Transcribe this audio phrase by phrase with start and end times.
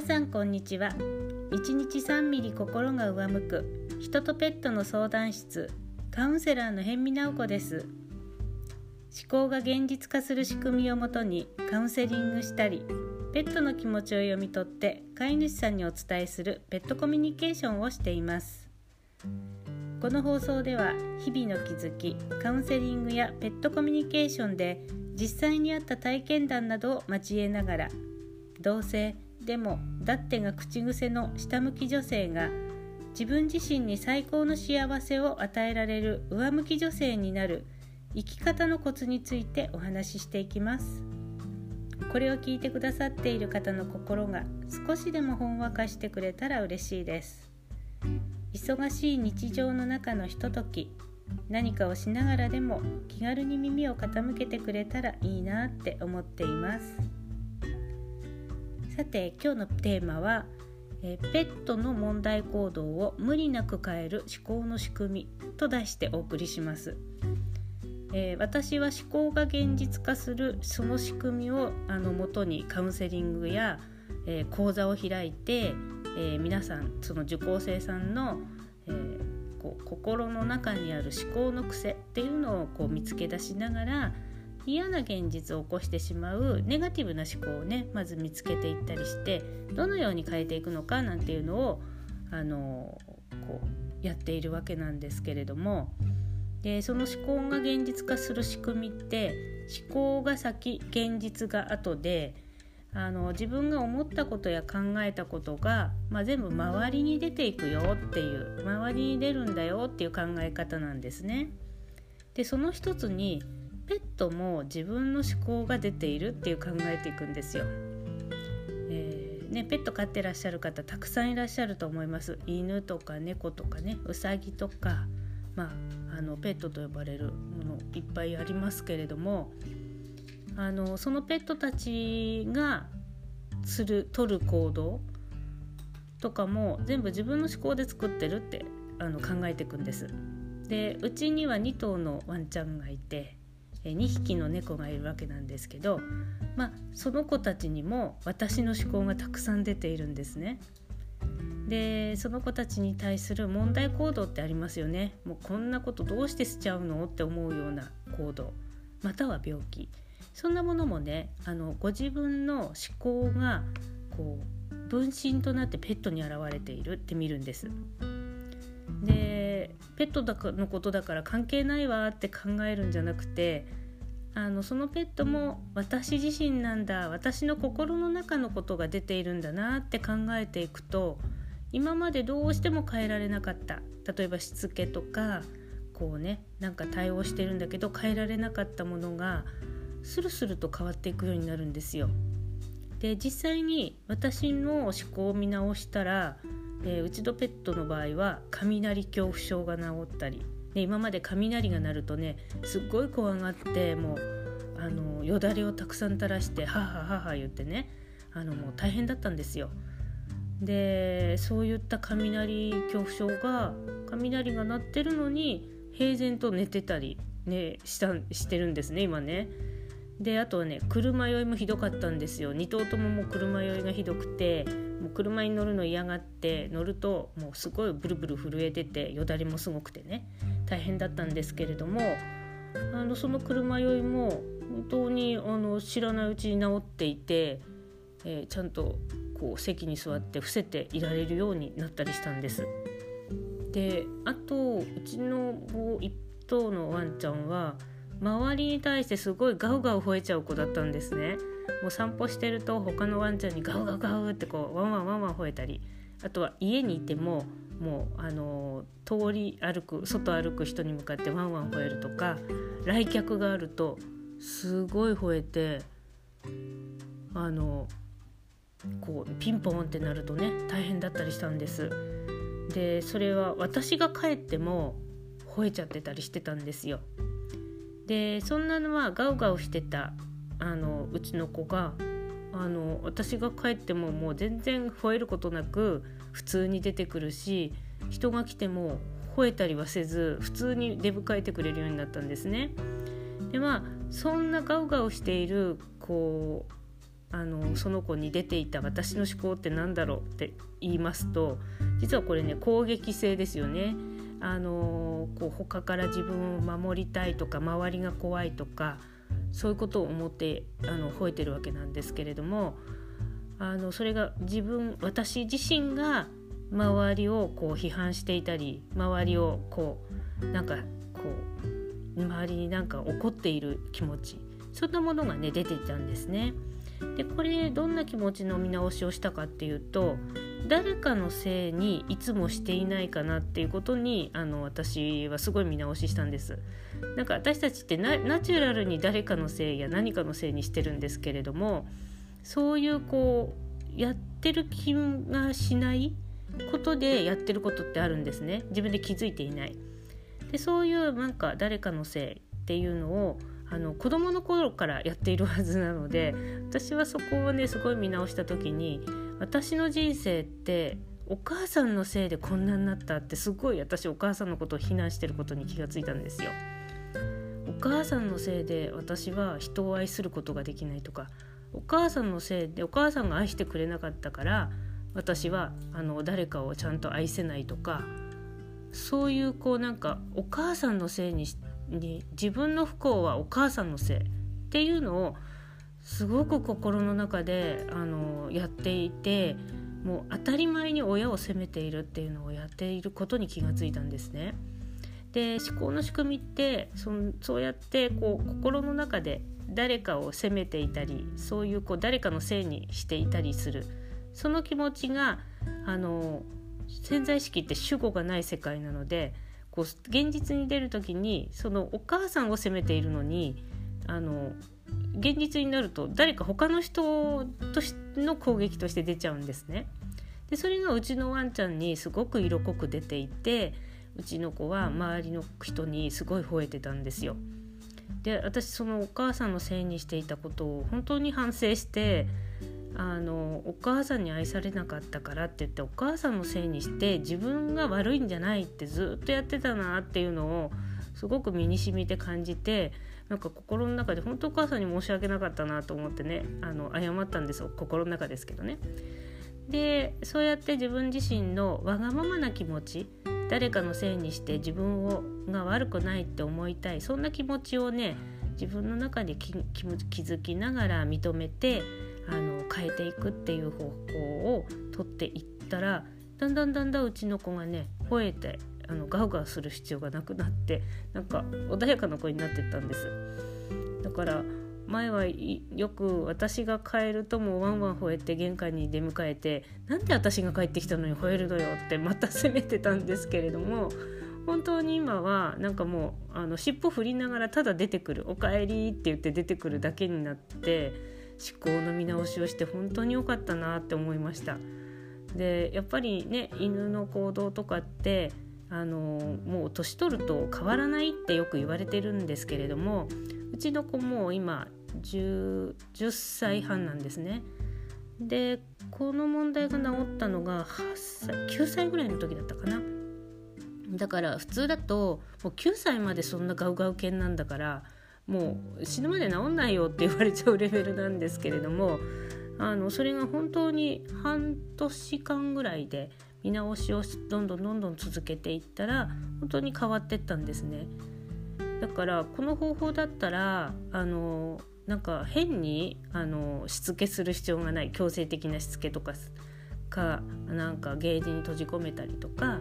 [0.00, 0.88] 皆さんこんにちは。
[1.50, 3.98] 1日3ミリ心が上向く。
[4.00, 5.70] 人とペットの相談室。
[6.10, 7.84] カウンセラーの辺見直子です。
[7.84, 12.82] 思考が現実化する仕組みをもとにカウンセリングしたり
[13.34, 18.70] ペットの気持ちを読み取って飼い主さんにお伝えするペットコミュニケーションをしています。
[20.00, 24.80] この放送では日々の気づきカウンセリングやペットコミュニケーションで
[25.14, 27.88] 実際にあった体験談などを交えながら
[28.62, 32.50] 同性でもだってが口癖の下向き女性が
[33.10, 37.66] 自分自身に最高の幸せを与えられる上向き女性になる
[38.14, 41.02] 生き方のコツについてお話ししていきます。
[42.12, 44.44] これを聞いてくださっている方の心が
[44.86, 47.50] 少しでもほんわかしてくれたら嬉しいです。
[48.52, 50.90] 忙しい日常の中のひととき
[51.48, 57.19] 何かをしながらでも気軽に耳を傾けてくれたらいいなって思っています。
[58.96, 60.44] さて今日のテーマは
[61.02, 66.96] えペットの問題行動を無理なく変える思考の仕組みと題してお送りします、
[68.12, 73.78] えー、私は思考が現実化するその仕組みをあの元にカウンセリングや、
[74.26, 75.74] えー、講座を開いて、
[76.18, 78.38] えー、皆さんその受講生さんの、
[78.86, 79.18] え
[79.62, 84.14] こう心の中にある思考の癖っていうのをこう見つけ出しながら
[84.66, 89.42] 嫌な現実を起こしてしまうネガティブな思考をねまず見つけていったりして
[89.74, 91.82] どのように変えていくのかなんていうのを
[92.30, 92.98] あの
[93.46, 93.60] こ
[94.02, 95.92] うやっているわけなんですけれども
[96.62, 99.34] でその思考が現実化する仕組みって
[99.88, 102.34] 思考が先現実が後で
[102.92, 111.50] あの自分が思ったことや考えたことが、まあ、全部周りに出ていくよっていう周りに出るんだよっていう考え方なんですね。
[112.34, 113.42] でその一つに
[113.90, 117.64] ペットも自分の思考が出ているっていう考えていくんですよ。
[118.88, 122.38] えー、ね、ペット飼ってらっしゃる方たくさんいらっしゃると思います。
[122.46, 125.08] 犬とか猫とかねうさぎとか、
[125.56, 125.72] ま
[126.12, 129.50] あ、あのペットと呼ばれるものいっぱいありますけれども
[130.56, 132.86] あのそのペットたちが
[133.64, 135.00] する取る行動
[136.20, 138.64] とかも全部自分の思考で作ってるって
[139.00, 140.06] あの考えていくんです。
[140.68, 143.39] でうちには2頭のワンちゃんがいて
[143.84, 146.00] 2匹の猫がいるわけなんですけど、
[146.56, 150.60] まあ、その子たちにも私の思考がたくさん出ているんですね。
[151.68, 155.14] でその子たちに対する問題行動ってありますよね。
[155.24, 158.52] もうこんなことどうしてしちゃうのって思うような行動
[159.02, 159.88] または病気
[160.34, 163.62] そんなものもねあのご自分の思考が
[164.16, 164.38] こ
[164.72, 167.70] う分身となってペットに現れているって見るんです。
[169.04, 169.49] で
[169.96, 173.66] ペットだかのことだから関係ないわって考えるんじゃなくて
[174.34, 181.18] あのそのペットも私自身なんだ私の心の中のことが出ているんだなって考えていくと
[181.72, 183.80] 今までどうしても変えられなかった
[184.16, 185.42] 例えばしつけとか
[185.94, 189.44] こうねなんか対応してるんだけど変えられなかったものが
[190.02, 192.08] スルスルと変わっていくようになるんですよ。
[193.00, 196.36] で実際に私の思考を見直したら
[196.84, 200.38] えー、うちのペットの場合は雷恐怖症が治ったり、
[200.74, 204.40] ね、今まで雷が鳴るとねすっごい怖がってもう
[204.78, 207.90] あのよだれをたくさん垂らしてはははは言ってね
[208.32, 209.70] あのもう大変だったんですよ。
[210.62, 213.72] でそういった雷恐怖症が
[214.06, 219.48] 雷が鳴ってるのに平然と寝てたり、ね、したしてるんですね今ね。
[220.20, 224.66] であとはね車酔いもひどかったんですよ2頭とももう車酔いがひどくて
[225.00, 230.26] もう車に乗るの嫌がって乗るともうすごいブルブル震えててよだれもすごくてね
[230.66, 232.00] 大変だったんですけれども
[232.92, 237.60] あのその車酔いも本当にあの知らないうちに治っていて、
[238.24, 238.98] えー、ちゃんと
[239.38, 242.66] こう席に座って伏せていられるようになったりしたんです。
[243.72, 246.12] であとうちのもう一
[246.46, 247.76] 頭のワンちゃんは
[248.20, 251.38] 周りに対してすごいガウガウ吠えちゃう子だったんですね。
[251.82, 255.80] もう散歩してると他のワンちゃんにガウガウガウってこうワンワンワンワン吠えたり
[256.22, 257.44] あとは家にいても
[257.80, 262.36] もうあの通り歩く外歩く人に向かってワンワン吠えるとか
[262.84, 263.98] 来客があると
[264.38, 265.82] すごい吠えて
[267.34, 267.88] あの
[269.00, 271.90] こうピンポンってなるとね大変だったりしたんです。
[272.74, 274.94] でそれは私が帰っても
[275.56, 277.00] 吠えちゃってたりしてたんですよ。
[278.10, 280.12] でそんなのはガウガウしてた
[280.58, 281.92] あのうちの子が
[282.52, 286.02] あの私が帰ってももう全然吠えることなく
[286.32, 287.72] 普通に出てくるし
[288.08, 288.98] 人が来ても
[289.36, 292.70] 吠えたりはせず普通に出迎えてくれるようになったんですね。
[293.52, 296.72] でまあそんなガウガウしているこう
[297.30, 301.58] あのその子に出ていた私の思考って何だろうって言いますと
[302.00, 303.94] 実はこれね攻撃性ですよね。
[304.40, 308.98] あのこう他から自分を守りたいとか周りが怖いとか
[309.52, 312.74] そういうことを思ってあの吠えてるわけなんですけれども
[313.58, 316.28] あのそれが自分私自身が
[316.72, 319.98] 周りをこう批判していたり周りをこ
[320.40, 320.76] うなんか
[321.12, 321.20] こ
[322.16, 324.38] う周りになんか怒っている気持ち
[324.72, 326.54] そんなものがね出ていたんですね。
[327.16, 330.16] でこれどんな気持ちの見直しをしたかっていうと
[330.68, 336.58] 誰かのせいにいつもしていないかなっていうことにあの私はすごい見直ししたんです。
[337.16, 341.86] なんか私たちってナチュラルに誰かのせいや何かのせいにしてるんですけれども
[342.42, 343.54] そういうこ
[343.96, 346.12] うやってる気がしない
[346.70, 349.76] ことでやってることってあるんですね自分で気づいていない。
[350.52, 353.38] でそういうなんか誰かのせいっていうのを
[353.70, 356.34] あの子供の頃からやっているはずなので
[356.68, 359.00] 私はそこをねすごい見直した時に
[359.40, 366.50] 私の人生ってお母さんのせいでこんなになったってすごい私お母さんのことを非難してることに気がついたんですよ。
[367.66, 371.28] お母さんのせいで私は人を愛することができないとか
[371.72, 374.70] お母さんのせいでお母さんが愛してくれなかったから
[375.14, 378.02] 私はあの誰かをちゃんと愛せないとか
[378.92, 381.46] そういうこうなんかお母さんのせいに
[381.88, 384.22] に自分の不幸はお母さんのせいっ
[384.70, 385.36] ていうのを
[386.02, 389.56] すごく心の中であのやっていて
[390.04, 394.54] もう当たり前に親を責めているっていうのをやっていることに気がついたんですね。
[395.32, 403.86] で思考の仕組みってそそうやってこう心の中で誰かを責めていたりそういうこう誰かのせいにしていたりする
[404.32, 405.38] その気持ちが
[405.86, 406.42] あの
[407.02, 409.32] 潜在意識って主語がない世界なので
[409.70, 413.64] こう現実に出る時にそのお母さんを責めているのに
[414.06, 414.52] あの
[415.18, 419.86] 現実になると誰か他の人としの攻撃として出ちゃうんですね。
[420.48, 423.72] でそれがうちのワンちゃんにすごく色濃く出ていて
[424.16, 427.36] うちの子は周りの人にすごい吠えてたんですよ。
[428.22, 432.26] で私そのお母さんのせいにしていたことを本当に反省して
[432.96, 440.70] あのお母さんに愛されなかったからって言ってお母さんのせいにして自分が悪いんじゃないってずっとやってたなっていうのを
[441.20, 442.92] すごく身に染みて感じて
[443.28, 448.78] なんか心の中で本当お母さんに申し訳なかったなと思ってねあの謝ったんです心の中ですけどね。
[449.68, 453.06] でそうやって自分自身のわがままな気持ち
[453.50, 458.16] 誰かのせいにして自分をが悪くないって思いたいそんな気持ちをね
[458.52, 461.82] 自分の中で気づきながら認めて
[462.30, 466.06] あの変えていくっていう方法をとっていったら
[466.38, 468.58] だんだんだんだんうちの子がね吠えて
[468.90, 470.82] あのガウガウする必要がなくなって
[471.12, 473.08] なんか穏やかな子になってったんです
[474.02, 474.42] だから
[474.86, 483.90] 前はよく私が帰るともうワンワン吠えて玄関に出迎えてなんで私が帰ってきたのに吠えるのよってまた責めてたんですけれども
[484.46, 490.92] 本当に今はなんかもうあの尻尾振りながらただ出てくる「おかえり」って言って出てくるだけになって
[491.38, 494.58] 思考の見直しをして本当に良かったなって思いました。
[495.36, 498.32] でやっぱりね犬の行動とかって
[498.70, 503.08] あのもう年取ると変わらないってよく言われてるんですけれども
[503.52, 504.68] うちの子も今
[505.00, 507.42] 10, 10歳半なんですね。
[508.20, 512.80] でこの問題が治ったのが8歳9歳ぐらいの時だったかな。
[513.90, 517.82] だから普通だともう9歳までそんなガウガウ犬なんだから
[518.28, 521.98] もう死ぬまで治んないよって言われちゃうレベルなんですけれども
[522.58, 526.10] あのそれが本当に半年間ぐらいで
[526.42, 530.86] 見直しをどんどんどんどん続けていったら本当に変わってったんですね。
[531.80, 539.14] だからこの方法だったらあのなんか変にあのしつけする必要がない強制的なしつけとか
[539.88, 542.60] かなんかゲージに閉じ込めたりとか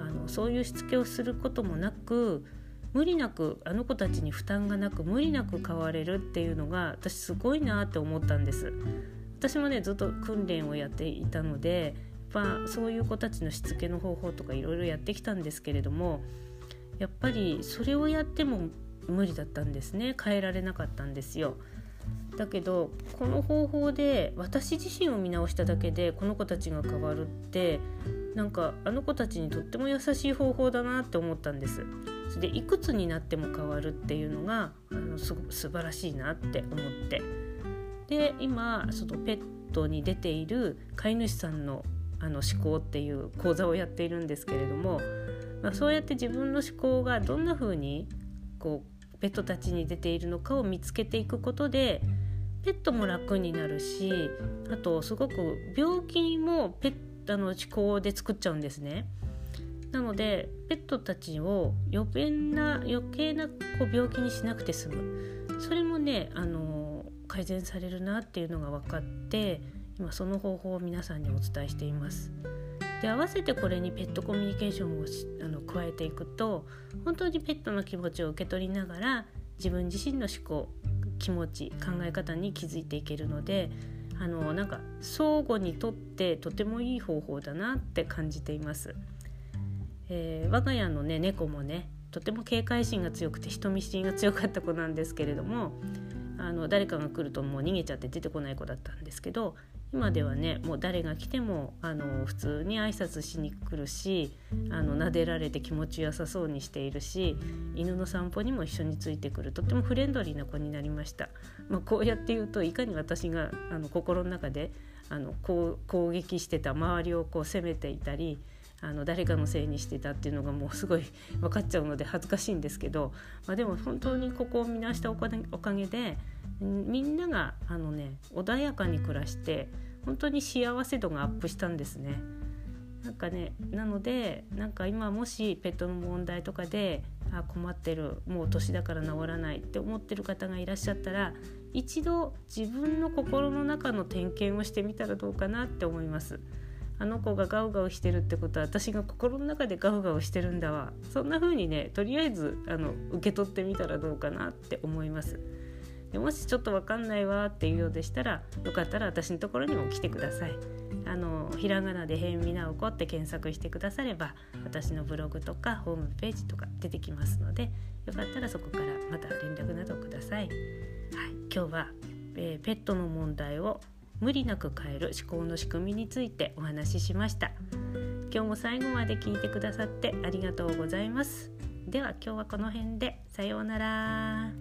[0.00, 2.44] あのそういうしつけをすることもなく
[2.92, 8.72] 無理なくあの子たちに負担がなく無理なく変われるっていうのが私すごいなって思ったんです
[9.38, 11.94] 私もねずっと訓練をやっていたので
[12.32, 16.20] ぱそういう子たちのしつけの方法とかいろいろやってきたんですけれども
[16.98, 18.68] やっぱりそれをやっても
[19.08, 20.14] 無理だったんですね。
[20.22, 21.56] 変えられなかったんですよ。
[22.36, 27.78] だけどこの方法で私自身を見直しただけでこの子たちが変わるって
[28.34, 31.84] なんかあの子たちにとっても優しい方法だなって思ったんです。
[32.28, 37.20] それでいくつになっても変わるっていうのがあのす素晴らしいなって思って。
[38.08, 39.40] で今そのペッ
[39.72, 41.84] トに出ている飼い主さんの
[42.22, 45.00] あの思考っていう講座をやっているんですけれども、
[45.60, 48.08] まあ、そうやって自分の思考がどんな風に
[48.60, 52.00] こうペットたちに出ているのかを見つけていくことで
[52.64, 54.30] ペットも楽になるし
[54.72, 56.94] あとすごく病気もペッ
[57.26, 59.06] トの思考で作っちゃうんですね。
[59.90, 69.60] なのでペットたちを余計な余計なこう病気にしなくて済むそれもねあの改善されるなっていうのが分かって
[70.02, 72.32] 今その方法を皆さんにお伝えしています。
[73.00, 75.04] で合わせてこれにペットコミュニケーションを
[75.44, 76.66] あの加えていくと
[77.04, 79.26] 本当にペットの気持ちを受け取りながら
[79.58, 80.68] 自分自身の思考
[81.20, 83.70] 気持ち考え方に気づいていけるので
[84.20, 88.94] あのなんか相互にとってとてもいい方法だなって感じています。
[90.08, 95.72] えー、我が家のね猫もねとても警戒心が強くて人見知りが強かった子なんですけれども
[96.42, 99.54] あの誰かが来るともう逃げちゃって出てこない子だったんですけど
[99.92, 104.32] 今ではねもう誰が来てもあの普通に挨拶しに来るし
[104.70, 107.36] あの撫でられて気持ちよさそうにしているし
[107.76, 111.28] 犬の散歩にも一緒についてくるとってもフレンドリーな子になりました。
[111.68, 114.72] まあ、こうやって言うといかに私があの心の中で
[115.10, 118.38] あのこう攻撃してた周りをこう責めていたり
[118.82, 121.04] あの誰かのせいにしてたっていうのがもうすごい
[121.40, 123.12] 分かっちゃうので恥ずかしいんですけど、
[123.46, 125.28] まあ、でも本当にここを見直したおか
[125.72, 126.18] げで
[126.60, 129.68] みんながあのね穏やかに暮らして
[130.04, 132.20] 本当に幸せ度がアップしたんですね。
[133.04, 141.32] なんかねなのでなんか今もしペットの問題とかであ困ってるもう年だから治らないって思ってる方がいらっしゃったら
[141.72, 146.40] 一度自分の心の中の点検をしてみたらどうかなって思います。
[146.98, 155.40] あの子がガウガウしてるってことは私が心の中でガウガウしてるんだわそんな風にねとりあえずあの受け取ってみたらどうかなって思います。
[156.12, 160.52] でもしちょっと分かんないわっていうようでしたらよかったら私のところにも来てください。
[161.06, 167.70] あのひらがなで「辺見直子」って検索してくだされば私のブログとかホームページとか出てきますので
[168.06, 170.48] よかったらそこからまた連絡などください。
[170.48, 170.52] はい、
[171.52, 171.88] 今日は、
[172.36, 173.80] えー、ペットの問題を
[174.22, 177.50] 無理なく変える思考の仕組みについてお話ししました。
[178.32, 181.50] 今日も最後まで聞いてくださってありがとうございます。
[181.88, 183.20] では今日はこの辺で。
[183.26, 184.52] さようなら。